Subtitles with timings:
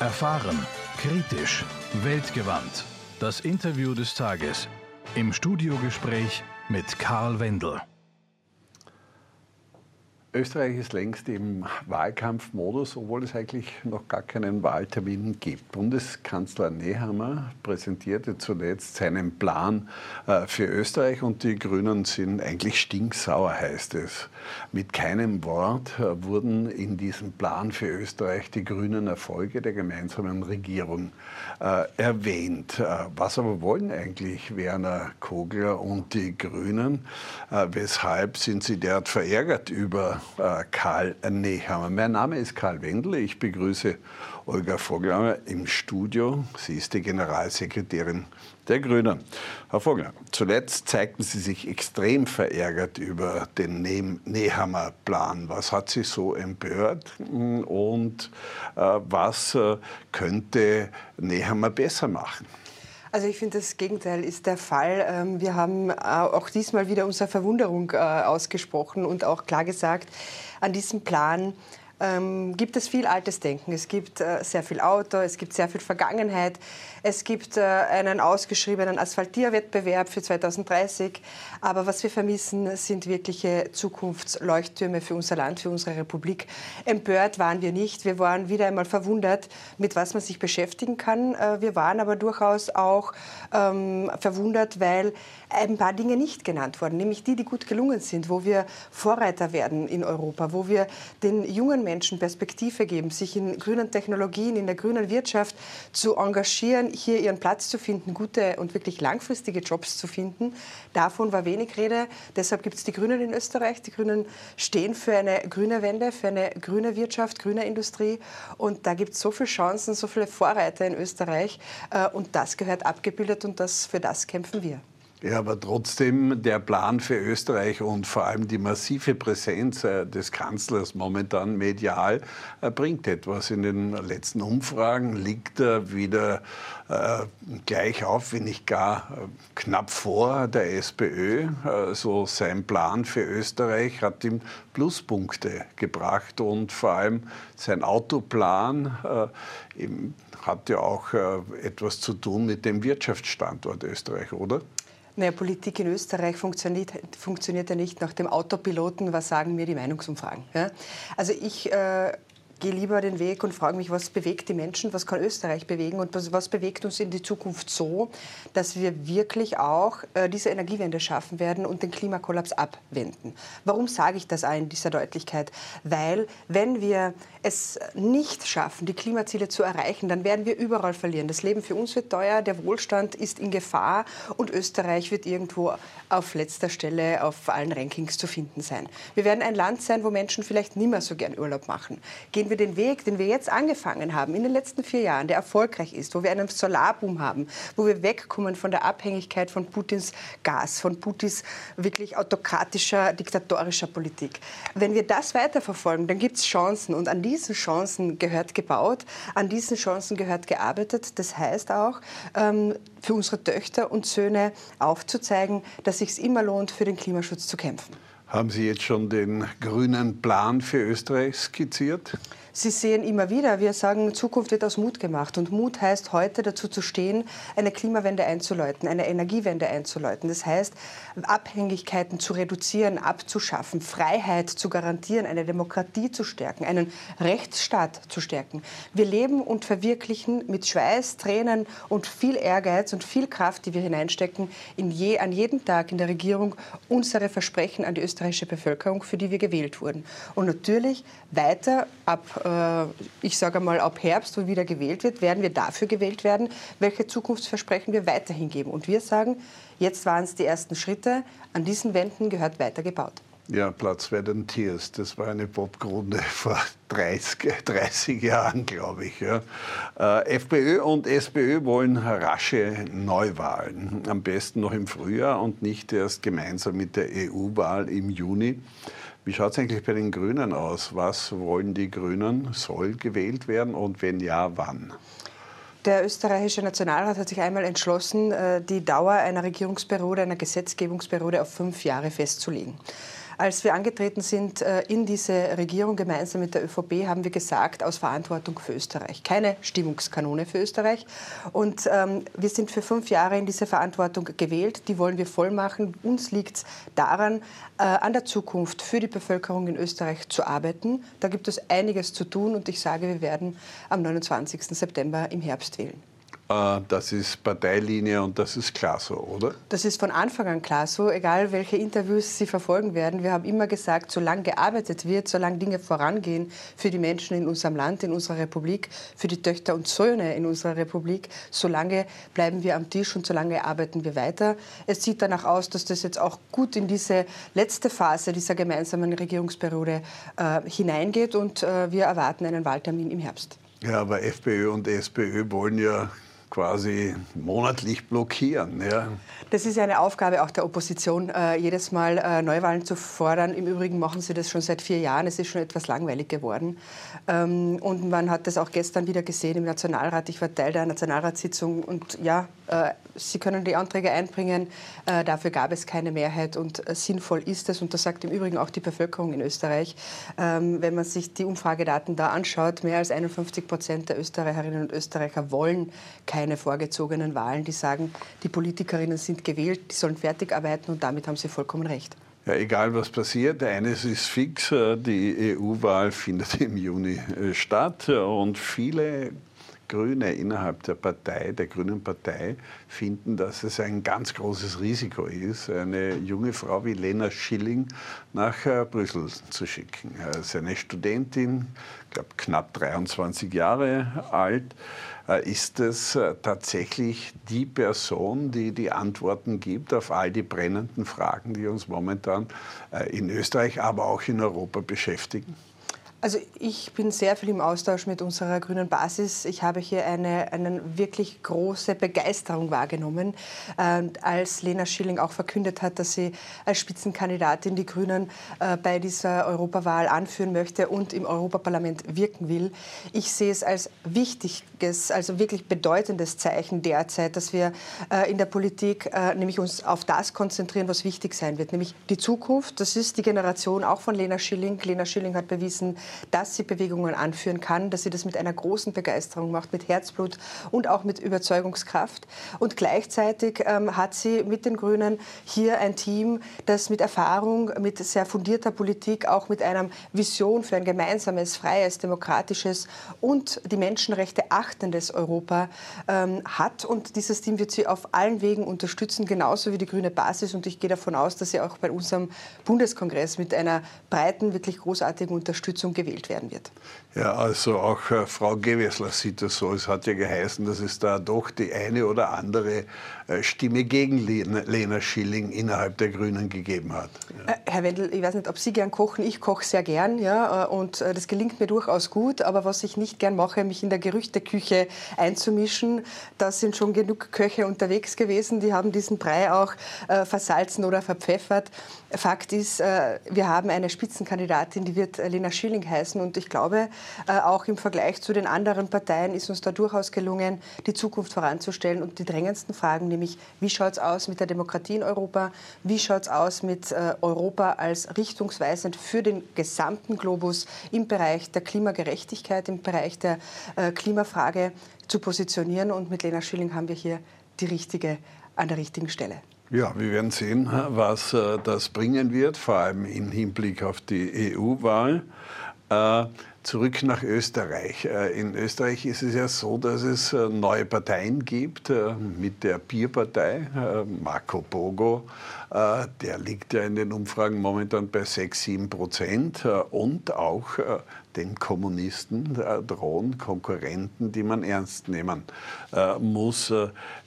[0.00, 0.58] Erfahren,
[0.98, 1.64] kritisch,
[2.02, 2.84] weltgewandt.
[3.20, 4.66] Das Interview des Tages.
[5.14, 7.80] Im Studiogespräch mit Karl Wendel.
[10.36, 15.70] Österreich ist längst im Wahlkampfmodus, obwohl es eigentlich noch gar keinen Wahltermin gibt.
[15.70, 19.88] Bundeskanzler Nehammer präsentierte zuletzt seinen Plan
[20.26, 24.28] äh, für Österreich und die Grünen sind eigentlich stinksauer, heißt es.
[24.72, 30.42] Mit keinem Wort äh, wurden in diesem Plan für Österreich die grünen Erfolge der gemeinsamen
[30.42, 31.12] Regierung
[31.60, 32.82] äh, erwähnt.
[33.14, 37.04] Was aber wollen eigentlich Werner Kogler und die Grünen?
[37.50, 41.90] Weshalb sind sie derart verärgert über äh, Karl Nehammer.
[41.90, 43.16] Mein Name ist Karl Wendel.
[43.16, 43.98] Ich begrüße
[44.46, 46.44] Olga Vogler im Studio.
[46.58, 48.26] Sie ist die Generalsekretärin
[48.68, 49.20] der Grünen.
[49.70, 53.82] Herr Vogler, zuletzt zeigten Sie sich extrem verärgert über den
[54.24, 55.48] Nehammer-Plan.
[55.48, 58.30] Was hat Sie so empört und
[58.76, 59.76] äh, was äh,
[60.12, 62.46] könnte Nehammer besser machen?
[63.14, 65.06] Also ich finde, das Gegenteil ist der Fall.
[65.08, 70.08] Ähm, wir haben äh, auch diesmal wieder unsere Verwunderung äh, ausgesprochen und auch klar gesagt,
[70.60, 71.52] an diesem Plan
[72.00, 73.72] ähm, gibt es viel altes Denken.
[73.72, 76.58] Es gibt äh, sehr viel Auto, es gibt sehr viel Vergangenheit,
[77.02, 81.20] es gibt äh, einen ausgeschriebenen Asphaltierwettbewerb für 2030.
[81.60, 86.46] Aber was wir vermissen, sind wirkliche Zukunftsleuchttürme für unser Land, für unsere Republik.
[86.84, 88.04] Empört waren wir nicht.
[88.04, 91.34] Wir waren wieder einmal verwundert, mit was man sich beschäftigen kann.
[91.34, 93.12] Äh, wir waren aber durchaus auch
[93.52, 95.12] ähm, verwundert, weil
[95.50, 99.52] ein paar Dinge nicht genannt wurden, nämlich die, die gut gelungen sind, wo wir Vorreiter
[99.52, 100.86] werden in Europa, wo wir
[101.22, 105.54] den jungen Menschen Perspektive geben, sich in grünen Technologien, in der grünen Wirtschaft
[105.92, 110.54] zu engagieren, hier ihren Platz zu finden, gute und wirklich langfristige Jobs zu finden.
[110.92, 112.06] Davon war wenig Rede.
[112.34, 113.82] Deshalb gibt es die Grünen in Österreich.
[113.82, 118.18] Die Grünen stehen für eine grüne Wende, für eine grüne Wirtschaft, grüne Industrie.
[118.56, 121.58] Und da gibt es so viele Chancen, so viele Vorreiter in Österreich.
[121.90, 124.80] Äh, und das gehört abgebildet und das, für das kämpfen wir.
[125.22, 130.32] Ja, aber trotzdem der Plan für Österreich und vor allem die massive Präsenz äh, des
[130.32, 132.20] Kanzlers momentan medial
[132.60, 133.50] äh, bringt etwas.
[133.50, 136.42] In den letzten Umfragen liegt er wieder
[136.88, 137.20] äh,
[137.64, 141.48] gleich auf, wenn nicht gar knapp vor der SPÖ.
[141.62, 144.42] Also sein Plan für Österreich hat ihm
[144.74, 147.22] Pluspunkte gebracht und vor allem
[147.56, 148.98] sein Autoplan
[150.42, 151.14] hat ja auch
[151.62, 154.60] etwas zu tun mit dem Wirtschaftsstandort Österreich, oder?
[155.16, 159.76] Naja, Politik in Österreich funktioniert, funktioniert ja nicht nach dem Autopiloten, was sagen mir die
[159.76, 160.42] Meinungsumfragen.
[160.54, 160.70] Ja?
[161.16, 162.12] Also ich äh,
[162.64, 165.98] gehe lieber den Weg und frage mich, was bewegt die Menschen, was kann Österreich bewegen
[166.00, 168.10] und was, was bewegt uns in die Zukunft so,
[168.54, 173.34] dass wir wirklich auch äh, diese Energiewende schaffen werden und den Klimakollaps abwenden.
[173.66, 175.52] Warum sage ich das in dieser Deutlichkeit?
[175.82, 181.28] Weil wenn wir es nicht schaffen, die Klimaziele zu erreichen, dann werden wir überall verlieren.
[181.28, 184.06] Das Leben für uns wird teuer, der Wohlstand ist in Gefahr
[184.38, 185.74] und Österreich wird irgendwo
[186.08, 188.88] auf letzter Stelle auf allen Rankings zu finden sein.
[189.14, 192.00] Wir werden ein Land sein, wo Menschen vielleicht nicht mehr so gern Urlaub machen.
[192.32, 195.36] Gehen wir den Weg, den wir jetzt angefangen haben, in den letzten vier Jahren, der
[195.36, 200.12] erfolgreich ist, wo wir einen Solarboom haben, wo wir wegkommen von der Abhängigkeit von Putins
[200.42, 201.42] Gas, von Putins
[201.76, 204.40] wirklich autokratischer, diktatorischer Politik.
[204.74, 209.04] Wenn wir das weiterverfolgen, dann gibt es Chancen und an die diesen Chancen gehört gebaut,
[209.34, 211.18] an diesen Chancen gehört gearbeitet.
[211.18, 212.00] Das heißt auch,
[212.34, 217.56] ähm, für unsere Töchter und Söhne aufzuzeigen, dass sich immer lohnt, für den Klimaschutz zu
[217.56, 217.96] kämpfen.
[218.28, 222.16] Haben Sie jetzt schon den grünen Plan für Österreich skizziert?
[222.56, 225.36] Sie sehen immer wieder, wir sagen, Zukunft wird aus Mut gemacht.
[225.38, 227.24] Und Mut heißt heute dazu zu stehen,
[227.56, 230.28] eine Klimawende einzuläuten, eine Energiewende einzuläuten.
[230.28, 230.72] Das heißt,
[231.20, 238.62] Abhängigkeiten zu reduzieren, abzuschaffen, Freiheit zu garantieren, eine Demokratie zu stärken, einen Rechtsstaat zu stärken.
[238.92, 243.80] Wir leben und verwirklichen mit Schweiß, Tränen und viel Ehrgeiz und viel Kraft, die wir
[243.80, 246.54] hineinstecken, in je, an jedem Tag in der Regierung
[246.88, 250.04] unsere Versprechen an die österreichische Bevölkerung, für die wir gewählt wurden.
[250.36, 252.84] Und natürlich weiter ab äh,
[253.22, 256.48] ich sage mal, ab Herbst, wo wieder gewählt wird, werden wir dafür gewählt werden,
[256.78, 258.70] welche Zukunftsversprechen wir weiterhin geben.
[258.70, 259.36] Und wir sagen,
[259.78, 263.22] jetzt waren es die ersten Schritte, an diesen Wänden gehört weiter gebaut.
[263.48, 266.58] Ja, Platz bei den Tiers, das war eine Popgrunde vor
[266.88, 269.20] 30, 30 Jahren, glaube ich.
[269.20, 269.42] Ja.
[269.98, 276.22] Äh, FPÖ und SPÖ wollen rasche Neuwahlen, am besten noch im Frühjahr und nicht erst
[276.22, 278.60] gemeinsam mit der EU-Wahl im Juni.
[279.26, 280.94] Wie schaut es eigentlich bei den Grünen aus?
[280.94, 282.48] Was wollen die Grünen?
[282.52, 284.94] Soll gewählt werden und wenn ja, wann?
[285.84, 291.52] Der österreichische Nationalrat hat sich einmal entschlossen, äh, die Dauer einer Regierungsperiode, einer Gesetzgebungsperiode auf
[291.52, 292.74] fünf Jahre festzulegen.
[293.36, 297.82] Als wir angetreten sind äh, in diese Regierung gemeinsam mit der ÖVP, haben wir gesagt,
[297.82, 299.22] aus Verantwortung für Österreich.
[299.22, 301.04] Keine Stimmungskanone für Österreich.
[301.52, 304.88] Und ähm, wir sind für fünf Jahre in diese Verantwortung gewählt.
[304.88, 305.94] Die wollen wir voll machen.
[306.02, 306.64] Uns liegt es
[306.94, 307.42] daran,
[307.78, 311.02] äh, an der Zukunft für die Bevölkerung in Österreich zu arbeiten.
[311.20, 313.56] Da gibt es einiges zu tun und ich sage, wir werden
[313.88, 314.62] am 29.
[314.62, 316.13] September im Herbst wählen.
[316.48, 319.54] Äh, das ist Parteilinie und das ist klar so, oder?
[319.68, 323.22] Das ist von Anfang an klar so, egal welche Interviews Sie verfolgen werden.
[323.22, 327.76] Wir haben immer gesagt, solange gearbeitet wird, solange Dinge vorangehen für die Menschen in unserem
[327.76, 332.76] Land, in unserer Republik, für die Töchter und Söhne in unserer Republik, solange bleiben wir
[332.76, 334.56] am Tisch und solange arbeiten wir weiter.
[334.86, 337.24] Es sieht danach aus, dass das jetzt auch gut in diese
[337.54, 340.02] letzte Phase dieser gemeinsamen Regierungsperiode
[340.36, 343.58] äh, hineingeht und äh, wir erwarten einen Wahltermin im Herbst.
[343.82, 346.10] Ja, aber FPÖ und SPÖ wollen ja
[346.54, 348.80] quasi monatlich blockieren.
[348.80, 349.08] Ja.
[349.50, 353.52] Das ist eine Aufgabe auch der Opposition, äh, jedes Mal äh, Neuwahlen zu fordern.
[353.54, 355.26] Im Übrigen machen sie das schon seit vier Jahren.
[355.26, 356.78] Es ist schon etwas langweilig geworden.
[357.26, 360.28] Ähm, und man hat das auch gestern wieder gesehen im Nationalrat.
[360.28, 364.68] Ich war Teil der Nationalratssitzung und ja, äh, Sie können die Anträge einbringen.
[365.06, 367.80] Äh, dafür gab es keine Mehrheit und äh, sinnvoll ist es.
[367.80, 369.94] Und das sagt im Übrigen auch die Bevölkerung in Österreich.
[370.36, 374.92] Ähm, wenn man sich die Umfragedaten da anschaut, mehr als 51 Prozent der Österreicherinnen und
[374.92, 375.92] Österreicher wollen
[376.26, 377.64] keine vorgezogenen Wahlen.
[377.64, 378.12] Die sagen,
[378.42, 382.16] die Politikerinnen sind gewählt, die sollen fertig arbeiten und damit haben sie vollkommen recht.
[382.46, 387.18] Ja, egal was passiert, eines ist fix, die EU-Wahl findet im Juni
[387.54, 389.30] statt und viele
[389.88, 392.56] Grüne innerhalb der Partei, der Grünen Partei,
[392.88, 397.86] finden, dass es ein ganz großes Risiko ist, eine junge Frau wie Lena Schilling
[398.32, 400.14] nach äh, Brüssel zu schicken.
[400.32, 401.66] Sie ist eine Studentin,
[402.08, 404.74] ich glaube knapp 23 Jahre alt.
[405.28, 411.06] Äh, ist es äh, tatsächlich die Person, die die Antworten gibt auf all die brennenden
[411.06, 412.46] Fragen, die uns momentan
[413.10, 415.54] in Österreich, aber auch in Europa beschäftigen?
[416.24, 419.44] Also ich bin sehr viel im Austausch mit unserer grünen Basis.
[419.44, 423.34] Ich habe hier eine, eine wirklich große Begeisterung wahrgenommen,
[423.76, 426.32] äh, als Lena Schilling auch verkündet hat, dass sie
[426.64, 432.72] als Spitzenkandidatin die Grünen äh, bei dieser Europawahl anführen möchte und im Europaparlament wirken will.
[433.12, 437.74] Ich sehe es als wichtiges, also wirklich bedeutendes Zeichen derzeit, dass wir
[438.10, 441.94] äh, in der Politik äh, nämlich uns auf das konzentrieren, was wichtig sein wird, nämlich
[442.08, 442.80] die Zukunft.
[442.80, 444.80] Das ist die Generation auch von Lena Schilling.
[444.84, 445.98] Lena Schilling hat bewiesen,
[446.30, 450.38] dass sie Bewegungen anführen kann, dass sie das mit einer großen Begeisterung macht, mit Herzblut
[450.70, 452.26] und auch mit Überzeugungskraft.
[452.58, 457.98] Und gleichzeitig ähm, hat sie mit den Grünen hier ein Team, das mit Erfahrung, mit
[457.98, 462.86] sehr fundierter Politik, auch mit einer Vision für ein gemeinsames, freies, demokratisches
[463.20, 465.68] und die Menschenrechte achtendes Europa
[466.08, 466.84] ähm, hat.
[466.84, 470.54] Und dieses Team wird sie auf allen Wegen unterstützen, genauso wie die grüne Basis.
[470.54, 472.30] Und ich gehe davon aus, dass sie auch bei unserem
[472.64, 476.70] Bundeskongress mit einer breiten, wirklich großartigen Unterstützung gewählt werden wird.
[477.14, 479.72] Ja, also auch äh, Frau Gewessler sieht das so.
[479.72, 482.86] Es hat ja geheißen, dass es da doch die eine oder andere
[483.28, 487.10] äh, Stimme gegen Lena, Schilling innerhalb der Grünen gegeben hat.
[487.46, 487.52] Ja.
[487.52, 489.24] Äh, Herr Wendel, ich weiß nicht, ob Sie gern kochen.
[489.24, 492.42] Ich koche sehr gern, ja, äh, und äh, das gelingt mir durchaus gut.
[492.42, 496.04] Aber was ich nicht gern mache, mich in der Gerüchteküche einzumischen.
[496.36, 499.72] Da sind schon genug Köche unterwegs gewesen, die haben diesen Brei auch
[500.08, 501.70] äh, versalzen oder verpfeffert.
[502.10, 506.20] Fakt ist, wir haben eine Spitzenkandidatin, die wird Lena Schilling heißen.
[506.20, 506.88] Und ich glaube,
[507.26, 511.32] äh, auch im Vergleich zu den anderen Parteien ist uns da durchaus gelungen, die Zukunft
[511.32, 515.52] voranzustellen und die drängendsten Fragen, nämlich wie schaut es aus mit der Demokratie in Europa,
[515.82, 521.50] wie schaut es aus mit äh, Europa als richtungsweisend für den gesamten Globus im Bereich
[521.50, 523.38] der Klimagerechtigkeit, im Bereich der
[523.76, 524.72] äh, Klimafrage
[525.08, 525.90] zu positionieren.
[525.90, 527.20] Und mit Lena Schilling haben wir hier
[527.60, 528.18] die richtige
[528.56, 529.36] an der richtigen Stelle.
[529.70, 535.22] Ja, wir werden sehen, was das bringen wird, vor allem im Hinblick auf die EU-Wahl.
[536.64, 538.06] Zurück nach Österreich.
[538.06, 542.64] Äh, in Österreich ist es ja so, dass es äh, neue Parteien gibt, äh, mit
[542.64, 543.68] der Bierpartei,
[544.22, 545.28] Marco Bogo,
[545.70, 550.78] der liegt ja in den Umfragen momentan bei 6, 7 Prozent und auch
[551.36, 552.54] den Kommunisten
[552.86, 555.42] drohen Konkurrenten, die man ernst nehmen
[556.20, 556.72] muss.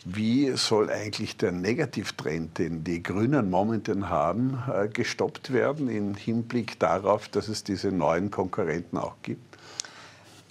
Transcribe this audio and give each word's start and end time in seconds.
Wie 0.06 0.52
soll 0.56 0.90
eigentlich 0.90 1.38
der 1.38 1.52
Negativtrend, 1.52 2.58
den 2.58 2.84
die 2.84 3.04
Grünen 3.04 3.50
momentan 3.50 4.10
haben, 4.10 4.64
gestoppt 4.94 5.54
werden 5.54 5.90
im 5.90 6.16
Hinblick 6.16 6.80
darauf, 6.80 7.28
dass 7.30 7.48
es 7.48 7.64
diese 7.64 7.92
neuen 7.92 8.32
Konkurrenten 8.32 8.98
auch 8.98 9.16
gibt? 9.22 9.58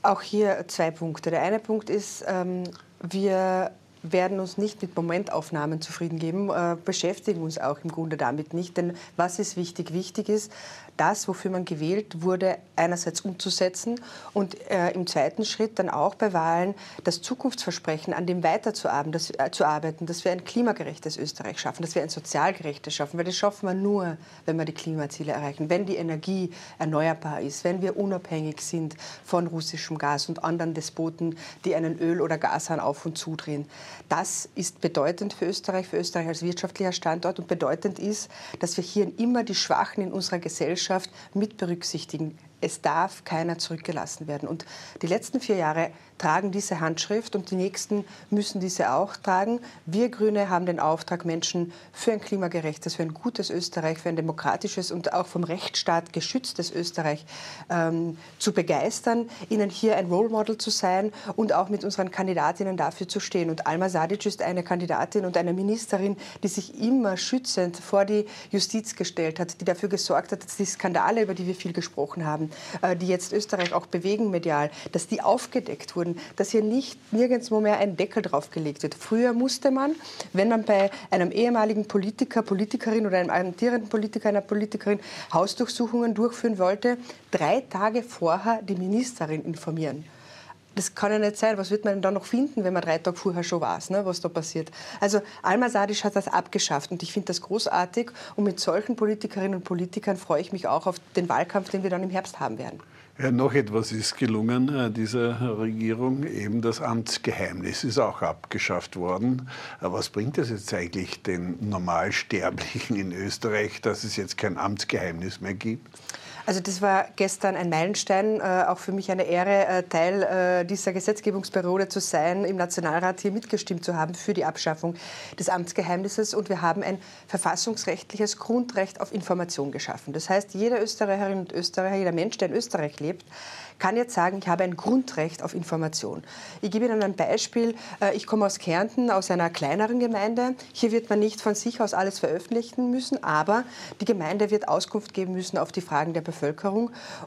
Auch 0.02 0.22
hier 0.22 0.64
zwei 0.68 0.90
Punkte. 0.90 1.30
Der 1.30 1.42
eine 1.42 1.58
Punkt 1.58 1.90
ist, 1.90 2.24
ähm, 2.28 2.64
wir 3.02 3.72
werden 4.12 4.40
uns 4.40 4.58
nicht 4.58 4.82
mit 4.82 4.96
Momentaufnahmen 4.96 5.80
zufrieden 5.80 6.18
geben, 6.18 6.50
äh, 6.50 6.76
beschäftigen 6.84 7.42
uns 7.42 7.58
auch 7.58 7.78
im 7.82 7.90
Grunde 7.90 8.16
damit 8.16 8.54
nicht. 8.54 8.76
Denn 8.76 8.96
was 9.16 9.38
ist 9.38 9.56
wichtig? 9.56 9.92
Wichtig 9.92 10.28
ist, 10.28 10.52
das, 10.96 11.28
wofür 11.28 11.50
man 11.50 11.64
gewählt 11.64 12.22
wurde, 12.22 12.58
einerseits 12.74 13.20
umzusetzen 13.20 14.00
und 14.32 14.58
äh, 14.70 14.90
im 14.90 15.06
zweiten 15.06 15.44
Schritt 15.44 15.78
dann 15.78 15.90
auch 15.90 16.14
bei 16.14 16.32
Wahlen 16.32 16.74
das 17.04 17.22
Zukunftsversprechen, 17.22 18.14
an 18.14 18.26
dem 18.26 18.42
weiterzuarbeiten, 18.42 19.12
dass, 19.12 19.30
äh, 19.30 19.50
zu 19.50 19.64
arbeiten, 19.64 20.06
dass 20.06 20.24
wir 20.24 20.32
ein 20.32 20.44
klimagerechtes 20.44 21.16
Österreich 21.16 21.60
schaffen, 21.60 21.82
dass 21.82 21.94
wir 21.94 22.02
ein 22.02 22.08
sozial 22.08 22.52
gerechtes 22.52 22.94
schaffen. 22.94 23.18
Weil 23.18 23.24
das 23.24 23.36
schaffen 23.36 23.66
wir 23.66 23.74
nur, 23.74 24.16
wenn 24.44 24.56
wir 24.56 24.64
die 24.64 24.72
Klimaziele 24.72 25.32
erreichen, 25.32 25.68
wenn 25.70 25.86
die 25.86 25.96
Energie 25.96 26.50
erneuerbar 26.78 27.40
ist, 27.40 27.64
wenn 27.64 27.82
wir 27.82 27.96
unabhängig 27.96 28.60
sind 28.60 28.96
von 29.24 29.46
russischem 29.46 29.98
Gas 29.98 30.28
und 30.28 30.44
anderen 30.44 30.74
Despoten, 30.74 31.36
die 31.64 31.74
einen 31.74 31.98
Öl- 31.98 32.20
oder 32.20 32.38
Gashahn 32.38 32.80
auf 32.80 33.04
und 33.06 33.18
zudrehen. 33.18 33.66
Das 34.08 34.48
ist 34.54 34.80
bedeutend 34.80 35.32
für 35.32 35.46
Österreich, 35.46 35.88
für 35.88 35.98
Österreich 35.98 36.28
als 36.28 36.42
wirtschaftlicher 36.42 36.92
Standort 36.92 37.38
und 37.38 37.48
bedeutend 37.48 37.98
ist, 37.98 38.30
dass 38.60 38.76
wir 38.76 38.84
hier 38.84 39.10
immer 39.18 39.44
die 39.44 39.54
Schwachen 39.54 40.02
in 40.02 40.12
unserer 40.12 40.38
Gesellschaft 40.38 41.10
mit 41.34 41.56
berücksichtigen. 41.56 42.38
Es 42.60 42.80
darf 42.80 43.24
keiner 43.24 43.58
zurückgelassen 43.58 44.26
werden. 44.26 44.48
Und 44.48 44.64
die 45.02 45.06
letzten 45.06 45.40
vier 45.40 45.56
Jahre 45.56 45.90
tragen 46.18 46.50
diese 46.50 46.80
Handschrift 46.80 47.34
und 47.36 47.50
die 47.50 47.56
nächsten 47.56 48.04
müssen 48.30 48.60
diese 48.60 48.92
auch 48.92 49.16
tragen. 49.16 49.60
Wir 49.84 50.08
Grüne 50.08 50.48
haben 50.48 50.66
den 50.66 50.80
Auftrag, 50.80 51.24
Menschen 51.24 51.72
für 51.92 52.12
ein 52.12 52.20
klimagerechtes, 52.20 52.94
für 52.94 53.02
ein 53.02 53.14
gutes 53.14 53.50
Österreich, 53.50 53.98
für 53.98 54.08
ein 54.08 54.16
demokratisches 54.16 54.90
und 54.90 55.12
auch 55.12 55.26
vom 55.26 55.44
Rechtsstaat 55.44 56.12
geschütztes 56.12 56.70
Österreich 56.70 57.24
ähm, 57.70 58.16
zu 58.38 58.52
begeistern, 58.52 59.28
ihnen 59.48 59.70
hier 59.70 59.96
ein 59.96 60.06
Role 60.06 60.28
Model 60.28 60.58
zu 60.58 60.70
sein 60.70 61.12
und 61.36 61.52
auch 61.52 61.68
mit 61.68 61.84
unseren 61.84 62.10
Kandidatinnen 62.10 62.76
dafür 62.76 63.08
zu 63.08 63.20
stehen. 63.20 63.50
Und 63.50 63.66
Alma 63.66 63.88
Sadic 63.88 64.24
ist 64.26 64.42
eine 64.42 64.62
Kandidatin 64.62 65.24
und 65.24 65.36
eine 65.36 65.52
Ministerin, 65.52 66.16
die 66.42 66.48
sich 66.48 66.80
immer 66.80 67.16
schützend 67.16 67.76
vor 67.76 68.04
die 68.04 68.26
Justiz 68.50 68.96
gestellt 68.96 69.40
hat, 69.40 69.60
die 69.60 69.64
dafür 69.64 69.88
gesorgt 69.88 70.32
hat, 70.32 70.44
dass 70.44 70.56
die 70.56 70.64
Skandale, 70.64 71.22
über 71.22 71.34
die 71.34 71.46
wir 71.46 71.54
viel 71.54 71.72
gesprochen 71.72 72.24
haben, 72.24 72.50
äh, 72.82 72.96
die 72.96 73.06
jetzt 73.06 73.32
Österreich 73.32 73.72
auch 73.72 73.86
bewegen 73.86 74.30
medial, 74.30 74.70
dass 74.92 75.06
die 75.06 75.22
aufgedeckt 75.22 75.96
wurden 75.96 76.05
wurden, 76.06 76.20
dass 76.36 76.50
hier 76.50 76.62
nicht 76.62 77.12
nirgendwo 77.12 77.60
mehr 77.60 77.78
ein 77.78 77.96
Deckel 77.96 78.22
draufgelegt 78.22 78.82
wird. 78.82 78.94
Früher 78.94 79.32
musste 79.32 79.70
man, 79.70 79.94
wenn 80.32 80.48
man 80.48 80.64
bei 80.64 80.90
einem 81.10 81.30
ehemaligen 81.30 81.86
Politiker, 81.86 82.42
Politikerin 82.42 83.06
oder 83.06 83.18
einem 83.18 83.30
amtierenden 83.30 83.88
Politiker, 83.88 84.28
einer 84.28 84.40
Politikerin 84.40 85.00
Hausdurchsuchungen 85.32 86.14
durchführen 86.14 86.58
wollte, 86.58 86.96
drei 87.30 87.60
Tage 87.68 88.02
vorher 88.02 88.62
die 88.62 88.76
Ministerin 88.76 89.44
informieren. 89.44 90.04
Das 90.76 90.94
kann 90.94 91.10
ja 91.10 91.18
nicht 91.18 91.38
sein. 91.38 91.56
Was 91.56 91.70
wird 91.70 91.84
man 91.84 91.94
denn 91.94 92.02
da 92.02 92.10
noch 92.10 92.26
finden, 92.26 92.62
wenn 92.62 92.74
man 92.74 92.82
drei 92.82 92.98
Tage 92.98 93.16
vorher 93.16 93.42
schon 93.42 93.62
weiß, 93.62 93.90
ne, 93.90 94.04
was 94.04 94.20
da 94.20 94.28
passiert? 94.28 94.70
Also 95.00 95.22
Alma 95.42 95.70
Sadic 95.70 96.04
hat 96.04 96.14
das 96.14 96.28
abgeschafft 96.28 96.90
und 96.90 97.02
ich 97.02 97.12
finde 97.12 97.26
das 97.26 97.40
großartig. 97.40 98.10
Und 98.36 98.44
mit 98.44 98.60
solchen 98.60 98.94
Politikerinnen 98.94 99.54
und 99.54 99.64
Politikern 99.64 100.18
freue 100.18 100.42
ich 100.42 100.52
mich 100.52 100.68
auch 100.68 100.86
auf 100.86 100.96
den 101.16 101.30
Wahlkampf, 101.30 101.70
den 101.70 101.82
wir 101.82 101.88
dann 101.88 102.02
im 102.02 102.10
Herbst 102.10 102.40
haben 102.40 102.58
werden. 102.58 102.80
Ja, 103.18 103.30
noch 103.30 103.54
etwas 103.54 103.92
ist 103.92 104.18
gelungen 104.18 104.68
äh, 104.68 104.90
dieser 104.90 105.58
Regierung, 105.58 106.24
eben 106.24 106.60
das 106.60 106.82
Amtsgeheimnis 106.82 107.82
ist 107.82 107.98
auch 107.98 108.20
abgeschafft 108.20 108.96
worden. 108.96 109.48
Was 109.80 110.10
bringt 110.10 110.36
das 110.36 110.50
jetzt 110.50 110.74
eigentlich 110.74 111.22
den 111.22 111.56
Normalsterblichen 111.70 112.96
in 112.96 113.12
Österreich, 113.12 113.80
dass 113.80 114.04
es 114.04 114.16
jetzt 114.16 114.36
kein 114.36 114.58
Amtsgeheimnis 114.58 115.40
mehr 115.40 115.54
gibt? 115.54 115.88
Also 116.46 116.60
das 116.60 116.80
war 116.80 117.08
gestern 117.16 117.56
ein 117.56 117.68
Meilenstein, 117.68 118.40
äh, 118.40 118.64
auch 118.68 118.78
für 118.78 118.92
mich 118.92 119.10
eine 119.10 119.24
Ehre, 119.24 119.66
äh, 119.66 119.82
Teil 119.82 120.22
äh, 120.22 120.64
dieser 120.64 120.92
Gesetzgebungsperiode 120.92 121.88
zu 121.88 121.98
sein, 121.98 122.44
im 122.44 122.54
Nationalrat 122.54 123.20
hier 123.20 123.32
mitgestimmt 123.32 123.84
zu 123.84 123.96
haben 123.96 124.14
für 124.14 124.32
die 124.32 124.44
Abschaffung 124.44 124.94
des 125.36 125.48
Amtsgeheimnisses. 125.48 126.34
Und 126.34 126.48
wir 126.48 126.62
haben 126.62 126.84
ein 126.84 126.98
verfassungsrechtliches 127.26 128.38
Grundrecht 128.38 129.00
auf 129.00 129.12
Information 129.12 129.72
geschaffen. 129.72 130.12
Das 130.12 130.30
heißt, 130.30 130.54
jeder 130.54 130.80
Österreicherin 130.80 131.40
und 131.40 131.52
Österreicher, 131.52 131.96
jeder 131.96 132.12
Mensch, 132.12 132.38
der 132.38 132.48
in 132.48 132.54
Österreich 132.54 133.00
lebt, 133.00 133.24
kann 133.78 133.96
jetzt 133.96 134.14
sagen, 134.14 134.38
ich 134.38 134.48
habe 134.48 134.64
ein 134.64 134.74
Grundrecht 134.74 135.42
auf 135.42 135.52
Information. 135.52 136.22
Ich 136.62 136.70
gebe 136.70 136.86
Ihnen 136.86 137.02
ein 137.02 137.14
Beispiel. 137.14 137.74
Ich 138.14 138.26
komme 138.26 138.46
aus 138.46 138.58
Kärnten, 138.58 139.10
aus 139.10 139.30
einer 139.30 139.50
kleineren 139.50 140.00
Gemeinde. 140.00 140.54
Hier 140.72 140.92
wird 140.92 141.10
man 141.10 141.18
nicht 141.18 141.42
von 141.42 141.54
sich 141.54 141.82
aus 141.82 141.92
alles 141.92 142.18
veröffentlichen 142.18 142.90
müssen, 142.90 143.22
aber 143.22 143.64
die 144.00 144.06
Gemeinde 144.06 144.50
wird 144.50 144.66
Auskunft 144.68 145.12
geben 145.12 145.34
müssen 145.34 145.58
auf 145.58 145.72
die 145.72 145.82
Fragen 145.82 146.14
der 146.14 146.22
Bevölkerung. 146.22 146.35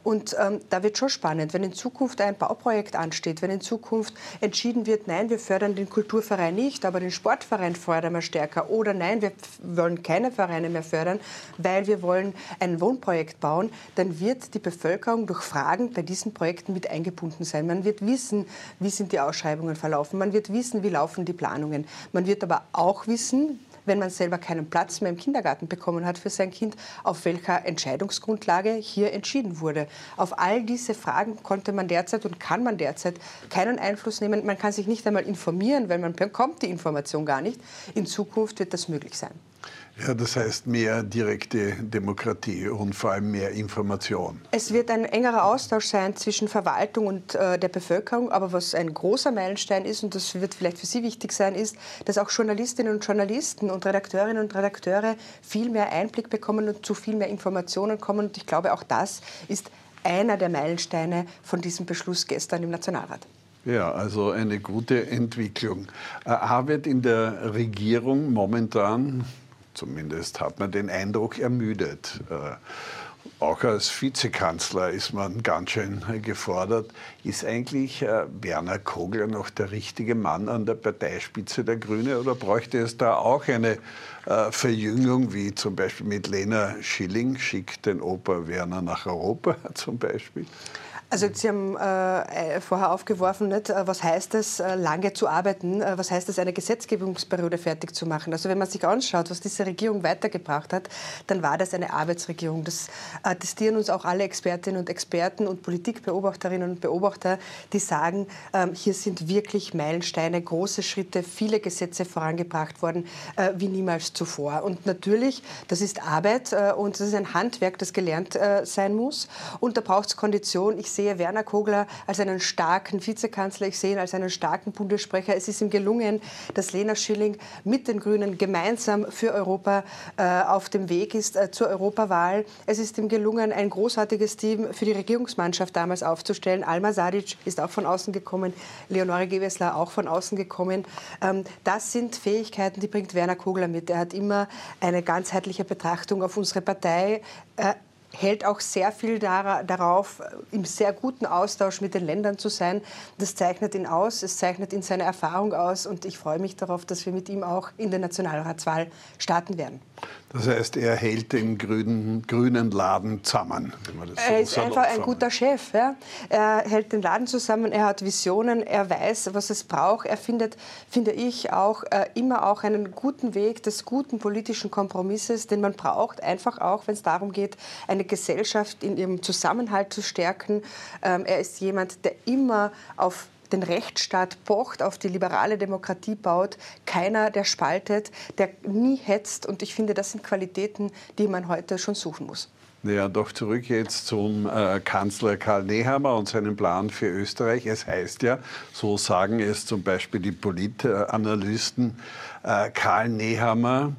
Und 0.02 0.36
ähm, 0.38 0.60
da 0.68 0.82
wird 0.82 0.98
schon 0.98 1.08
spannend, 1.08 1.54
wenn 1.54 1.62
in 1.62 1.72
Zukunft 1.72 2.20
ein 2.20 2.36
Bauprojekt 2.36 2.96
ansteht, 2.96 3.42
wenn 3.42 3.50
in 3.50 3.60
Zukunft 3.60 4.14
entschieden 4.40 4.86
wird, 4.86 5.06
nein, 5.06 5.30
wir 5.30 5.38
fördern 5.38 5.74
den 5.74 5.88
Kulturverein 5.88 6.54
nicht, 6.54 6.84
aber 6.84 7.00
den 7.00 7.10
Sportverein 7.10 7.74
fördern 7.74 8.14
wir 8.14 8.22
stärker 8.22 8.70
oder 8.70 8.94
nein, 8.94 9.22
wir 9.22 9.32
wollen 9.62 10.02
keine 10.02 10.30
Vereine 10.30 10.68
mehr 10.68 10.82
fördern, 10.82 11.20
weil 11.58 11.86
wir 11.86 12.02
wollen 12.02 12.34
ein 12.58 12.80
Wohnprojekt 12.80 13.40
bauen, 13.40 13.70
dann 13.94 14.20
wird 14.20 14.54
die 14.54 14.58
Bevölkerung 14.58 15.26
durch 15.26 15.42
Fragen 15.42 15.92
bei 15.92 16.02
diesen 16.02 16.34
Projekten 16.34 16.72
mit 16.72 16.90
eingebunden 16.90 17.44
sein. 17.44 17.66
Man 17.66 17.84
wird 17.84 18.04
wissen, 18.04 18.46
wie 18.78 18.90
sind 18.90 19.12
die 19.12 19.20
Ausschreibungen 19.20 19.76
verlaufen. 19.76 20.18
Man 20.18 20.32
wird 20.32 20.52
wissen, 20.52 20.82
wie 20.82 20.88
laufen 20.88 21.24
die 21.24 21.32
Planungen. 21.32 21.86
Man 22.12 22.26
wird 22.26 22.42
aber 22.42 22.62
auch 22.72 23.06
wissen, 23.06 23.60
wenn 23.86 23.98
man 23.98 24.10
selber 24.10 24.38
keinen 24.38 24.68
Platz 24.68 25.00
mehr 25.00 25.10
im 25.10 25.16
Kindergarten 25.16 25.68
bekommen 25.68 26.04
hat 26.04 26.18
für 26.18 26.30
sein 26.30 26.50
Kind, 26.50 26.76
auf 27.04 27.24
welcher 27.24 27.66
Entscheidungsgrundlage 27.66 28.74
hier 28.74 29.12
entschieden 29.12 29.60
wurde. 29.60 29.86
Auf 30.16 30.38
all 30.38 30.62
diese 30.62 30.94
Fragen 30.94 31.42
konnte 31.42 31.72
man 31.72 31.88
derzeit 31.88 32.24
und 32.24 32.40
kann 32.40 32.62
man 32.62 32.78
derzeit 32.78 33.14
keinen 33.48 33.78
Einfluss 33.78 34.20
nehmen. 34.20 34.44
Man 34.46 34.58
kann 34.58 34.72
sich 34.72 34.86
nicht 34.86 35.06
einmal 35.06 35.24
informieren, 35.24 35.88
weil 35.88 35.98
man 35.98 36.12
bekommt 36.12 36.62
die 36.62 36.70
Information 36.70 37.26
gar 37.26 37.40
nicht. 37.40 37.60
In 37.94 38.06
Zukunft 38.06 38.58
wird 38.58 38.72
das 38.72 38.88
möglich 38.88 39.16
sein. 39.16 39.32
Ja, 40.06 40.14
das 40.14 40.36
heißt 40.36 40.66
mehr 40.66 41.02
direkte 41.02 41.72
Demokratie 41.74 42.68
und 42.68 42.94
vor 42.94 43.12
allem 43.12 43.32
mehr 43.32 43.50
Information. 43.50 44.40
Es 44.50 44.72
wird 44.72 44.90
ein 44.90 45.04
engerer 45.04 45.44
Austausch 45.44 45.86
sein 45.86 46.16
zwischen 46.16 46.48
Verwaltung 46.48 47.06
und 47.06 47.34
äh, 47.34 47.58
der 47.58 47.68
Bevölkerung. 47.68 48.32
Aber 48.32 48.52
was 48.52 48.74
ein 48.74 48.94
großer 48.94 49.30
Meilenstein 49.30 49.84
ist, 49.84 50.02
und 50.02 50.14
das 50.14 50.34
wird 50.40 50.54
vielleicht 50.54 50.78
für 50.78 50.86
Sie 50.86 51.02
wichtig 51.02 51.32
sein, 51.32 51.54
ist, 51.54 51.76
dass 52.06 52.16
auch 52.16 52.30
Journalistinnen 52.30 52.94
und 52.94 53.04
Journalisten 53.04 53.68
und 53.68 53.84
Redakteurinnen 53.84 54.42
und 54.42 54.54
Redakteure 54.54 55.16
viel 55.42 55.68
mehr 55.68 55.92
Einblick 55.92 56.30
bekommen 56.30 56.68
und 56.68 56.86
zu 56.86 56.94
viel 56.94 57.16
mehr 57.16 57.28
Informationen 57.28 58.00
kommen. 58.00 58.26
Und 58.26 58.36
ich 58.38 58.46
glaube, 58.46 58.72
auch 58.72 58.82
das 58.82 59.20
ist 59.48 59.70
einer 60.02 60.38
der 60.38 60.48
Meilensteine 60.48 61.26
von 61.42 61.60
diesem 61.60 61.84
Beschluss 61.84 62.26
gestern 62.26 62.62
im 62.62 62.70
Nationalrat. 62.70 63.26
Ja, 63.66 63.92
also 63.92 64.30
eine 64.30 64.58
gute 64.58 65.08
Entwicklung. 65.10 65.88
Äh, 66.24 66.30
Arbeit 66.30 66.86
in 66.86 67.02
der 67.02 67.52
Regierung 67.52 68.32
momentan 68.32 69.26
Zumindest 69.80 70.40
hat 70.40 70.58
man 70.58 70.70
den 70.70 70.90
Eindruck 70.90 71.38
ermüdet. 71.38 72.20
Äh, 72.28 72.56
auch 73.42 73.64
als 73.64 74.02
Vizekanzler 74.02 74.90
ist 74.90 75.14
man 75.14 75.42
ganz 75.42 75.70
schön 75.70 76.02
gefordert. 76.20 76.90
Ist 77.24 77.46
eigentlich 77.46 78.02
äh, 78.02 78.26
Werner 78.42 78.78
Kogler 78.78 79.26
noch 79.26 79.48
der 79.48 79.70
richtige 79.70 80.14
Mann 80.14 80.50
an 80.50 80.66
der 80.66 80.74
Parteispitze 80.74 81.64
der 81.64 81.78
Grüne 81.78 82.20
oder 82.20 82.34
bräuchte 82.34 82.76
es 82.76 82.98
da 82.98 83.14
auch 83.14 83.48
eine 83.48 83.78
äh, 84.26 84.52
Verjüngung, 84.52 85.32
wie 85.32 85.54
zum 85.54 85.76
Beispiel 85.76 86.06
mit 86.06 86.28
Lena 86.28 86.74
Schilling, 86.82 87.38
schickt 87.38 87.86
den 87.86 88.02
Opa 88.02 88.46
Werner 88.48 88.82
nach 88.82 89.06
Europa 89.06 89.56
zum 89.72 89.96
Beispiel? 89.96 90.44
Also 91.12 91.28
Sie 91.32 91.48
haben 91.48 91.76
äh, 91.76 92.54
äh, 92.56 92.60
vorher 92.60 92.92
aufgeworfen, 92.92 93.48
nicht, 93.48 93.68
äh, 93.68 93.84
was 93.84 94.04
heißt 94.04 94.36
es, 94.36 94.60
äh, 94.60 94.76
lange 94.76 95.12
zu 95.12 95.26
arbeiten, 95.26 95.82
äh, 95.82 95.98
was 95.98 96.12
heißt 96.12 96.28
es, 96.28 96.38
eine 96.38 96.52
Gesetzgebungsperiode 96.52 97.58
fertig 97.58 97.96
zu 97.96 98.06
machen. 98.06 98.32
Also 98.32 98.48
wenn 98.48 98.58
man 98.58 98.68
sich 98.68 98.86
anschaut, 98.86 99.28
was 99.28 99.40
diese 99.40 99.66
Regierung 99.66 100.04
weitergebracht 100.04 100.72
hat, 100.72 100.88
dann 101.26 101.42
war 101.42 101.58
das 101.58 101.74
eine 101.74 101.92
Arbeitsregierung. 101.92 102.62
Das 102.62 102.86
attestieren 103.24 103.74
uns 103.74 103.90
auch 103.90 104.04
alle 104.04 104.22
Expertinnen 104.22 104.78
und 104.78 104.88
Experten 104.88 105.48
und 105.48 105.62
Politikbeobachterinnen 105.62 106.70
und 106.70 106.80
Beobachter, 106.80 107.40
die 107.72 107.80
sagen, 107.80 108.28
ähm, 108.52 108.74
hier 108.74 108.94
sind 108.94 109.26
wirklich 109.26 109.74
Meilensteine, 109.74 110.40
große 110.40 110.84
Schritte, 110.84 111.24
viele 111.24 111.58
Gesetze 111.58 112.04
vorangebracht 112.04 112.82
worden, 112.82 113.04
äh, 113.34 113.50
wie 113.56 113.66
niemals 113.66 114.12
zuvor. 114.12 114.62
Und 114.62 114.86
natürlich, 114.86 115.42
das 115.66 115.80
ist 115.80 116.06
Arbeit 116.06 116.54
und 116.76 117.00
das 117.00 117.08
ist 117.08 117.14
ein 117.16 117.34
Handwerk, 117.34 117.78
das 117.78 117.92
gelernt 117.92 118.38
sein 118.64 118.94
muss. 118.94 119.28
Und 119.58 119.76
da 119.76 119.80
braucht 119.80 120.10
es 120.10 120.16
Kondition. 120.16 120.78
Ich 120.78 120.90
sehe 120.90 120.99
Werner 121.18 121.42
Kogler 121.42 121.86
als 122.06 122.20
einen 122.20 122.40
starken 122.40 123.04
Vizekanzler, 123.04 123.68
ich 123.68 123.78
sehe 123.78 123.92
ihn 123.92 123.98
als 123.98 124.14
einen 124.14 124.30
starken 124.30 124.72
Bundessprecher. 124.72 125.36
Es 125.36 125.48
ist 125.48 125.60
ihm 125.60 125.70
gelungen, 125.70 126.20
dass 126.54 126.72
Lena 126.72 126.94
Schilling 126.94 127.36
mit 127.64 127.88
den 127.88 128.00
Grünen 128.00 128.38
gemeinsam 128.38 129.06
für 129.10 129.32
Europa 129.32 129.84
äh, 130.16 130.42
auf 130.42 130.68
dem 130.68 130.88
Weg 130.88 131.14
ist 131.14 131.36
äh, 131.36 131.50
zur 131.50 131.68
Europawahl. 131.68 132.44
Es 132.66 132.78
ist 132.78 132.98
ihm 132.98 133.08
gelungen, 133.08 133.52
ein 133.52 133.70
großartiges 133.70 134.36
Team 134.36 134.72
für 134.72 134.84
die 134.84 134.92
Regierungsmannschaft 134.92 135.74
damals 135.74 136.02
aufzustellen. 136.02 136.64
Alma 136.64 136.92
Sadic 136.92 137.36
ist 137.44 137.60
auch 137.60 137.70
von 137.70 137.86
außen 137.86 138.12
gekommen, 138.12 138.52
Leonore 138.88 139.26
Gewessler 139.26 139.76
auch 139.76 139.90
von 139.90 140.08
außen 140.08 140.36
gekommen. 140.36 140.84
Ähm, 141.22 141.44
das 141.64 141.92
sind 141.92 142.16
Fähigkeiten, 142.16 142.80
die 142.80 142.88
bringt 142.88 143.14
Werner 143.14 143.36
Kogler 143.36 143.68
mit. 143.68 143.90
Er 143.90 143.98
hat 143.98 144.14
immer 144.14 144.48
eine 144.80 145.02
ganzheitliche 145.02 145.64
Betrachtung 145.64 146.22
auf 146.22 146.36
unsere 146.36 146.60
Partei. 146.60 147.22
Äh, 147.56 147.74
hält 148.12 148.44
auch 148.44 148.60
sehr 148.60 148.92
viel 148.92 149.18
darauf, 149.18 150.22
im 150.50 150.64
sehr 150.64 150.92
guten 150.92 151.26
Austausch 151.26 151.80
mit 151.80 151.94
den 151.94 152.04
Ländern 152.04 152.38
zu 152.38 152.48
sein. 152.48 152.82
Das 153.18 153.34
zeichnet 153.34 153.74
ihn 153.74 153.86
aus, 153.86 154.22
es 154.22 154.36
zeichnet 154.36 154.72
ihn 154.72 154.82
seine 154.82 155.04
Erfahrung 155.04 155.54
aus 155.54 155.86
und 155.86 156.04
ich 156.04 156.18
freue 156.18 156.38
mich 156.38 156.56
darauf, 156.56 156.84
dass 156.84 157.06
wir 157.06 157.12
mit 157.12 157.28
ihm 157.28 157.42
auch 157.42 157.70
in 157.76 157.90
der 157.90 158.00
Nationalratswahl 158.00 158.88
starten 159.18 159.58
werden. 159.58 159.80
Das 160.32 160.46
heißt, 160.46 160.76
er 160.76 160.94
hält 160.94 161.32
den 161.32 161.58
grünen, 161.58 162.22
grünen 162.26 162.70
Laden 162.70 163.24
zusammen. 163.24 163.72
So 163.84 164.14
er 164.28 164.40
ist 164.40 164.56
einfach 164.58 164.84
ein 164.84 165.02
guter 165.02 165.28
Chef. 165.28 165.72
Ja? 165.72 165.96
Er 166.28 166.58
hält 166.68 166.92
den 166.92 167.02
Laden 167.02 167.26
zusammen, 167.26 167.72
er 167.72 167.86
hat 167.86 168.04
Visionen, 168.04 168.62
er 168.62 168.88
weiß, 168.88 169.30
was 169.34 169.50
es 169.50 169.64
braucht. 169.64 170.06
Er 170.06 170.16
findet, 170.16 170.56
finde 170.88 171.10
ich, 171.10 171.52
auch 171.52 171.82
äh, 171.90 172.06
immer 172.14 172.46
auch 172.46 172.62
einen 172.62 172.92
guten 172.92 173.34
Weg 173.34 173.64
des 173.64 173.84
guten 173.84 174.20
politischen 174.20 174.70
Kompromisses, 174.70 175.48
den 175.48 175.60
man 175.60 175.72
braucht, 175.72 176.22
einfach 176.22 176.58
auch, 176.58 176.86
wenn 176.86 176.94
es 176.94 177.02
darum 177.02 177.32
geht, 177.32 177.56
eine 177.88 177.99
Gesellschaft 178.04 178.82
in 178.82 178.96
ihrem 178.96 179.22
Zusammenhalt 179.22 179.92
zu 179.92 180.02
stärken. 180.02 180.62
Ähm, 181.02 181.24
er 181.26 181.40
ist 181.40 181.60
jemand, 181.60 182.04
der 182.04 182.14
immer 182.26 182.72
auf 182.96 183.28
den 183.52 183.62
Rechtsstaat 183.62 184.36
pocht, 184.44 184.82
auf 184.82 184.98
die 184.98 185.08
liberale 185.08 185.58
Demokratie 185.58 186.14
baut, 186.14 186.56
keiner, 186.86 187.30
der 187.30 187.44
spaltet, 187.44 188.10
der 188.38 188.50
nie 188.62 188.96
hetzt. 188.96 189.46
Und 189.46 189.62
ich 189.62 189.74
finde, 189.74 189.94
das 189.94 190.12
sind 190.12 190.22
Qualitäten, 190.22 190.90
die 191.18 191.26
man 191.26 191.48
heute 191.48 191.78
schon 191.78 191.94
suchen 191.94 192.26
muss. 192.26 192.48
Ja, 192.82 193.08
doch 193.08 193.32
zurück 193.32 193.68
jetzt 193.68 194.06
zum 194.06 194.48
äh, 194.48 194.80
Kanzler 194.80 195.36
Karl 195.36 195.64
Nehammer 195.64 196.16
und 196.16 196.30
seinem 196.30 196.56
Plan 196.56 196.88
für 196.88 197.08
Österreich. 197.08 197.66
Es 197.66 197.86
heißt 197.86 198.22
ja, 198.22 198.38
so 198.72 198.96
sagen 198.96 199.38
es 199.38 199.66
zum 199.66 199.82
Beispiel 199.82 200.20
die 200.20 200.32
Politanalysten, 200.32 201.98
äh, 202.42 202.70
Karl 202.70 203.10
Nehammer 203.10 203.92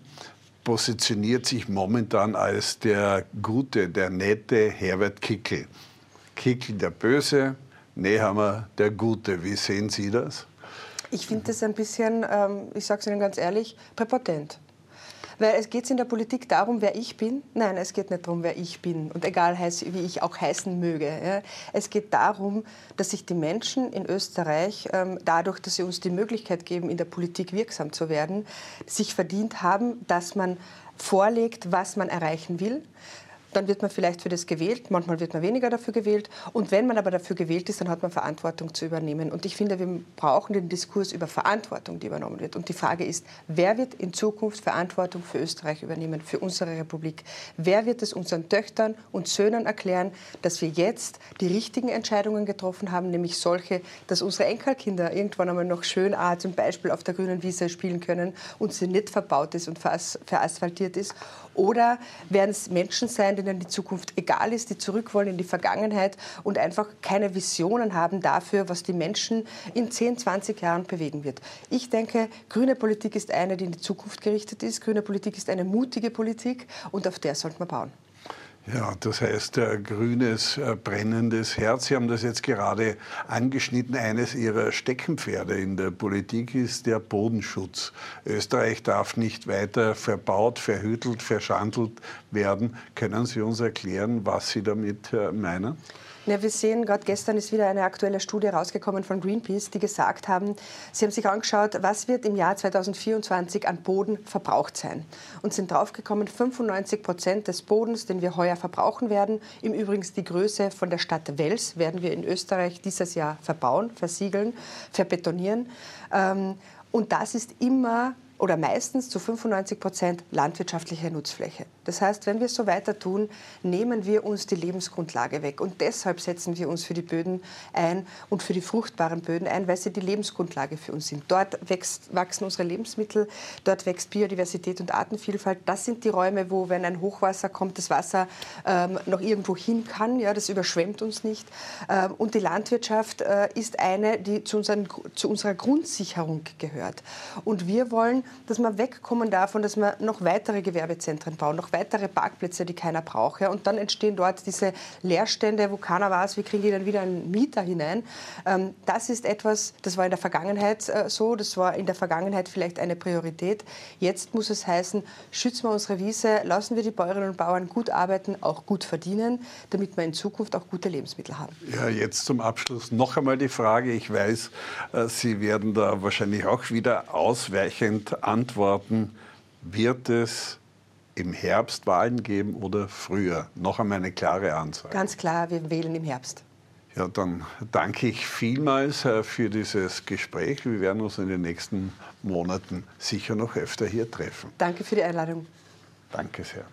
positioniert 0.64 1.46
sich 1.46 1.68
momentan 1.68 2.36
als 2.36 2.80
der 2.80 3.26
gute, 3.42 3.90
der 3.90 4.10
nette 4.10 4.70
Herbert 4.70 5.22
Kickel. 5.22 5.68
Kickel 6.36 6.76
der 6.76 6.92
Böse, 6.92 7.56
Nehammer 7.96 8.68
der 8.78 8.92
Gute. 8.92 9.44
Wie 9.44 9.56
sehen 9.56 9.90
Sie 9.90 10.12
das? 10.12 10.46
Ich 11.12 11.28
finde 11.28 11.46
das 11.48 11.62
ein 11.62 11.74
bisschen, 11.74 12.26
ähm, 12.30 12.70
ich 12.74 12.86
sage 12.86 13.02
es 13.02 13.08
Ihnen 13.08 13.20
ganz 13.20 13.38
ehrlich, 13.38 13.76
präpotent. 13.96 14.60
Weil 15.42 15.56
es 15.56 15.72
geht 15.72 15.90
in 15.90 15.98
der 15.98 16.06
Politik 16.06 16.48
darum, 16.48 16.84
wer 16.84 16.96
ich 16.96 17.18
bin. 17.18 17.42
Nein, 17.56 17.76
es 17.76 17.94
geht 17.94 18.12
nicht 18.12 18.28
darum, 18.28 18.44
wer 18.44 18.58
ich 18.58 18.80
bin. 18.80 19.12
Und 19.12 19.26
egal, 19.26 19.58
wie 19.58 20.02
ich 20.02 20.22
auch 20.22 20.38
heißen 20.38 20.80
möge. 20.80 21.08
Ja. 21.08 21.42
Es 21.74 21.90
geht 21.90 22.14
darum, 22.14 22.64
dass 22.96 23.10
sich 23.10 23.26
die 23.26 23.34
Menschen 23.34 23.92
in 23.92 24.06
Österreich, 24.06 24.90
ähm, 24.94 25.18
dadurch, 25.26 25.58
dass 25.58 25.78
sie 25.78 25.84
uns 25.84 26.00
die 26.00 26.12
Möglichkeit 26.12 26.68
geben, 26.68 26.92
in 26.92 26.98
der 26.98 27.06
Politik 27.06 27.54
wirksam 27.54 27.92
zu 27.92 28.08
werden, 28.08 28.46
sich 28.86 29.16
verdient 29.16 29.64
haben, 29.64 30.06
dass 30.06 30.36
man 30.36 30.58
vorlegt, 30.96 31.72
was 31.72 31.96
man 31.96 32.10
erreichen 32.10 32.60
will 32.60 32.84
dann 33.54 33.68
wird 33.68 33.82
man 33.82 33.92
vielleicht 33.92 34.22
für 34.22 34.30
das 34.30 34.46
gewählt, 34.46 34.92
manchmal 34.92 35.20
wird 35.20 35.34
man 35.34 35.42
weniger 35.42 35.70
dafür 35.70 35.94
gewählt. 35.94 36.30
Und 36.54 36.72
wenn 36.72 36.88
man 36.88 36.98
aber 36.98 37.12
dafür 37.12 37.36
gewählt 37.36 37.70
ist, 37.70 37.82
dann 37.82 37.90
hat 37.90 38.02
man 38.02 38.12
Verantwortung 38.12 38.74
zu 38.74 38.86
übernehmen. 38.86 39.32
Und 39.32 39.46
ich 39.46 39.56
finde, 39.56 39.80
wir 39.80 40.02
brauchen 40.16 40.54
den 40.54 40.70
Diskurs 40.70 41.12
über 41.12 41.28
Verantwortung, 41.28 42.00
die 42.00 42.08
übernommen 42.08 42.40
wird. 42.40 42.56
Und 42.56 42.70
die 42.70 42.74
Frage 42.74 43.06
ist, 43.06 43.26
wer 43.48 43.78
wird 43.78 43.94
in 43.96 44.14
Zukunft 44.14 44.64
Verantwortung 44.64 45.24
für 45.24 45.40
Österreich 45.40 45.84
übernehmen, 45.84 46.22
für 46.22 46.40
unsere 46.40 46.72
Republik? 46.72 47.24
Wer 47.58 47.86
wird 47.86 48.02
es 48.02 48.14
unseren 48.14 48.50
Töchtern 48.50 48.96
und 49.12 49.28
Söhnen 49.28 49.66
erklären, 49.66 50.12
dass 50.42 50.62
wir 50.62 50.70
jetzt 50.70 51.20
die 51.40 51.48
richtigen 51.48 51.90
Entscheidungen 51.90 52.46
getroffen 52.46 52.92
haben, 52.92 53.12
nämlich 53.12 53.38
solche, 53.38 53.82
dass 54.08 54.22
unsere 54.22 54.46
Enkelkinder 54.46 55.14
irgendwann 55.14 55.50
einmal 55.50 55.66
noch 55.66 55.84
schön 55.84 56.14
ah, 56.14 56.38
zum 56.38 56.54
Beispiel 56.54 56.92
auf 56.92 57.04
der 57.04 57.14
grünen 57.14 57.44
Wiese 57.44 57.70
spielen 57.70 58.00
können 58.00 58.34
und 58.60 58.74
sie 58.74 58.88
nicht 58.88 59.10
verbaut 59.10 59.56
ist 59.56 59.68
und 59.68 59.80
verasphaltiert 59.80 60.98
ist? 60.98 61.16
Oder 61.54 61.98
werden 62.30 62.52
es 62.52 62.70
Menschen 62.70 63.08
sein, 63.08 63.36
denen 63.36 63.60
die 63.60 63.68
Zukunft 63.68 64.14
egal 64.16 64.54
ist, 64.54 64.70
die 64.70 64.78
zurück 64.78 65.14
wollen 65.14 65.28
in 65.28 65.38
die 65.38 65.44
Vergangenheit 65.44 66.18
und 66.44 66.58
einfach 66.58 66.88
keine 67.02 67.36
Visionen 67.36 67.94
haben 67.94 68.22
dafür, 68.22 68.70
was 68.70 68.84
die 68.84 68.94
Menschen 68.94 69.46
in 69.74 69.92
10, 69.92 70.18
20 70.18 70.62
Jahren 70.62 70.84
bewegen 70.84 71.24
wird? 71.24 71.42
Ich 71.70 71.90
denke, 71.90 72.30
grüne 72.50 72.76
Politik 72.76 73.16
ist 73.16 73.32
eine, 73.32 73.58
die 73.58 73.66
in 73.66 73.72
die 73.72 73.80
Zukunft 73.80 74.22
gerichtet 74.22 74.64
ist. 74.64 74.82
Grüne 74.82 75.02
Politik 75.02 75.38
ist 75.38 75.50
eine 75.50 75.64
mutige 75.64 76.10
Politik 76.10 76.68
und 76.92 77.08
auf 77.08 77.20
der 77.20 77.36
sollte 77.36 77.60
man 77.60 77.68
bauen. 77.68 77.92
Ja, 78.68 78.94
das 79.00 79.22
heißt, 79.22 79.58
äh, 79.58 79.80
grünes, 79.80 80.58
äh, 80.58 80.76
brennendes 80.76 81.58
Herz. 81.58 81.88
Sie 81.88 81.96
haben 81.96 82.08
das 82.08 82.22
jetzt 82.22 82.44
gerade 82.44 82.96
angeschnitten. 83.28 83.96
Eines 83.96 84.36
Ihrer 84.36 84.72
Steckenpferde 84.72 85.60
in 85.60 85.78
der 85.78 85.90
Politik 85.90 86.54
ist 86.54 86.86
der 86.86 87.00
Bodenschutz. 87.00 87.92
Österreich 88.24 88.84
darf 88.84 89.18
nicht 89.18 89.48
weiter 89.48 89.96
verbaut, 89.96 90.60
verhüttelt, 90.60 91.24
verschandelt 91.24 92.00
werden. 92.30 92.78
Können 92.94 93.26
Sie 93.26 93.42
uns 93.42 93.60
erklären, 93.60 94.28
was 94.28 94.52
Sie 94.52 94.62
damit 94.62 95.12
äh, 95.12 95.32
meinen? 95.32 95.76
Ja, 96.28 96.40
wir 96.44 96.52
sehen, 96.52 96.86
gerade 96.86 97.04
gestern 97.04 97.36
ist 97.36 97.52
wieder 97.52 97.68
eine 97.68 97.82
aktuelle 97.82 98.20
Studie 98.20 98.46
rausgekommen 98.46 99.04
von 99.04 99.20
Greenpeace, 99.22 99.72
die 99.72 99.80
gesagt 99.80 100.28
haben, 100.28 100.56
sie 100.92 101.06
haben 101.06 101.12
sich 101.12 101.28
angeschaut, 101.28 101.76
was 101.82 102.08
wird 102.08 102.26
im 102.26 102.36
Jahr 102.36 102.56
2024 102.56 103.68
an 103.68 103.78
Boden 103.78 104.20
verbraucht 104.24 104.78
sein. 104.78 105.04
Und 105.42 105.52
sind 105.52 105.72
draufgekommen, 105.72 106.28
95 106.28 107.02
Prozent 107.02 107.48
des 107.48 107.64
Bodens, 107.64 108.06
den 108.06 108.22
wir 108.22 108.36
heuer 108.36 108.51
verbrauchen 108.56 109.10
werden, 109.10 109.42
im 109.62 109.74
Übrigen 109.74 110.06
die 110.16 110.24
Größe 110.24 110.72
von 110.72 110.90
der 110.90 110.98
Stadt 110.98 111.38
Wels, 111.38 111.78
werden 111.78 112.02
wir 112.02 112.12
in 112.12 112.24
Österreich 112.24 112.82
dieses 112.82 113.16
Jahr 113.16 113.38
verbauen, 113.42 113.92
versiegeln, 113.92 114.54
verbetonieren. 114.92 115.70
Ähm, 116.12 116.56
und 116.92 117.12
das 117.12 117.36
ist 117.36 117.56
immer 117.60 118.16
oder 118.42 118.58
meistens 118.58 119.08
zu 119.08 119.20
95 119.20 119.80
Prozent 119.80 120.24
landwirtschaftliche 120.32 121.12
Nutzfläche. 121.12 121.68
Das 121.86 122.02
heißt, 122.02 122.26
wenn 122.26 122.40
wir 122.40 122.50
so 122.50 122.66
weiter 122.66 122.98
tun, 122.98 123.30
nehmen 123.62 124.04
wir 124.08 124.24
uns 124.24 124.48
die 124.48 124.56
Lebensgrundlage 124.56 125.44
weg. 125.44 125.62
Und 125.62 125.80
deshalb 125.80 126.20
setzen 126.20 126.58
wir 126.58 126.68
uns 126.68 126.84
für 126.84 126.96
die 126.96 127.04
Böden 127.04 127.44
ein 127.72 128.08
und 128.30 128.42
für 128.42 128.54
die 128.54 128.62
fruchtbaren 128.62 129.22
Böden 129.22 129.48
ein, 129.48 129.68
weil 129.68 129.78
sie 129.78 129.94
die 129.94 130.00
Lebensgrundlage 130.00 130.78
für 130.78 130.92
uns 130.92 131.08
sind. 131.08 131.24
Dort 131.28 131.70
wächst, 131.70 132.16
wachsen 132.16 132.46
unsere 132.46 132.64
Lebensmittel, 132.64 133.28
dort 133.64 133.86
wächst 133.86 134.10
Biodiversität 134.10 134.82
und 134.82 134.92
Artenvielfalt. 134.92 135.60
Das 135.68 135.86
sind 135.86 136.04
die 136.04 136.10
Räume, 136.10 136.50
wo, 136.50 136.68
wenn 136.68 136.84
ein 136.84 137.00
Hochwasser 137.00 137.48
kommt, 137.48 137.78
das 137.78 137.92
Wasser 137.92 138.28
ähm, 138.66 138.98
noch 139.06 139.22
irgendwo 139.22 139.56
hin 139.56 139.86
kann. 139.86 140.20
Ja, 140.20 140.34
das 140.34 140.50
überschwemmt 140.50 141.04
uns 141.04 141.24
nicht. 141.24 141.48
Ähm, 141.88 142.16
und 142.18 142.34
die 142.34 142.40
Landwirtschaft 142.40 143.22
äh, 143.22 143.50
ist 143.54 143.80
eine, 143.80 144.18
die 144.18 144.44
zu, 144.44 144.58
unseren, 144.58 144.88
zu 145.14 145.30
unserer 145.30 145.54
Grundsicherung 145.54 146.42
gehört. 146.58 147.04
Und 147.46 147.68
wir 147.68 147.92
wollen 147.92 148.24
dass 148.48 148.60
man 148.60 148.78
wegkommen 148.78 149.30
davon, 149.30 149.62
dass 149.62 149.78
wir 149.78 149.96
noch 150.00 150.22
weitere 150.22 150.62
Gewerbezentren 150.62 151.36
bauen, 151.36 151.56
noch 151.56 151.72
weitere 151.72 152.08
Parkplätze, 152.08 152.66
die 152.66 152.74
keiner 152.74 153.02
braucht. 153.02 153.42
Ja? 153.42 153.50
Und 153.50 153.68
dann 153.68 153.78
entstehen 153.78 154.16
dort 154.16 154.46
diese 154.46 154.74
Leerstände, 155.02 155.72
wo 155.72 155.78
keiner 155.78 156.10
weiß, 156.10 156.38
wie 156.38 156.44
kriege 156.44 156.68
ich 156.68 156.74
dann 156.74 156.86
wieder 156.86 157.02
einen 157.02 157.32
Mieter 157.32 157.62
hinein. 157.62 158.04
Ähm, 158.46 158.76
das 158.86 159.10
ist 159.10 159.26
etwas, 159.26 159.74
das 159.82 159.98
war 159.98 160.06
in 160.06 160.12
der 160.12 160.18
Vergangenheit 160.18 160.88
äh, 160.90 161.10
so, 161.10 161.36
das 161.36 161.58
war 161.58 161.76
in 161.76 161.86
der 161.86 161.96
Vergangenheit 161.96 162.50
vielleicht 162.50 162.80
eine 162.80 162.96
Priorität. 162.96 163.64
Jetzt 164.00 164.34
muss 164.34 164.50
es 164.50 164.68
heißen, 164.68 165.04
schützen 165.32 165.64
wir 165.64 165.72
unsere 165.72 166.00
Wiese, 166.00 166.42
lassen 166.44 166.76
wir 166.76 166.84
die 166.84 166.92
Bäuerinnen 166.92 167.30
und 167.30 167.38
Bauern 167.38 167.70
gut 167.70 167.90
arbeiten, 167.90 168.36
auch 168.42 168.66
gut 168.66 168.84
verdienen, 168.84 169.46
damit 169.70 169.98
wir 169.98 170.04
in 170.04 170.14
Zukunft 170.14 170.56
auch 170.56 170.68
gute 170.70 170.90
Lebensmittel 170.90 171.40
haben. 171.40 171.56
Ja, 171.74 171.88
jetzt 171.88 172.26
zum 172.26 172.42
Abschluss 172.42 172.92
noch 172.92 173.18
einmal 173.18 173.38
die 173.38 173.50
Frage. 173.50 173.92
Ich 173.92 174.12
weiß, 174.12 174.52
äh, 174.94 175.08
Sie 175.08 175.40
werden 175.42 175.74
da 175.74 176.02
wahrscheinlich 176.02 176.46
auch 176.46 176.70
wieder 176.72 177.14
ausweichend 177.14 178.21
antworten, 178.24 179.16
wird 179.62 180.10
es 180.10 180.58
im 181.16 181.34
Herbst 181.34 181.88
Wahlen 181.88 182.24
geben 182.24 182.56
oder 182.56 182.88
früher? 182.88 183.48
Noch 183.56 183.80
einmal 183.80 183.98
eine 183.98 184.12
klare 184.12 184.56
Ansage. 184.56 184.94
Ganz 184.94 185.18
klar, 185.18 185.50
wir 185.50 185.70
wählen 185.70 185.94
im 185.96 186.04
Herbst. 186.04 186.44
Ja, 186.96 187.08
dann 187.08 187.46
danke 187.72 188.08
ich 188.08 188.28
vielmals 188.28 189.08
für 189.24 189.50
dieses 189.50 190.06
Gespräch. 190.06 190.66
Wir 190.66 190.82
werden 190.82 191.02
uns 191.02 191.18
in 191.20 191.30
den 191.30 191.42
nächsten 191.42 191.94
Monaten 192.22 192.84
sicher 193.00 193.36
noch 193.36 193.56
öfter 193.56 193.88
hier 193.88 194.12
treffen. 194.12 194.52
Danke 194.58 194.84
für 194.84 194.96
die 194.96 195.04
Einladung. 195.04 195.46
Danke 196.12 196.44
sehr. 196.44 196.66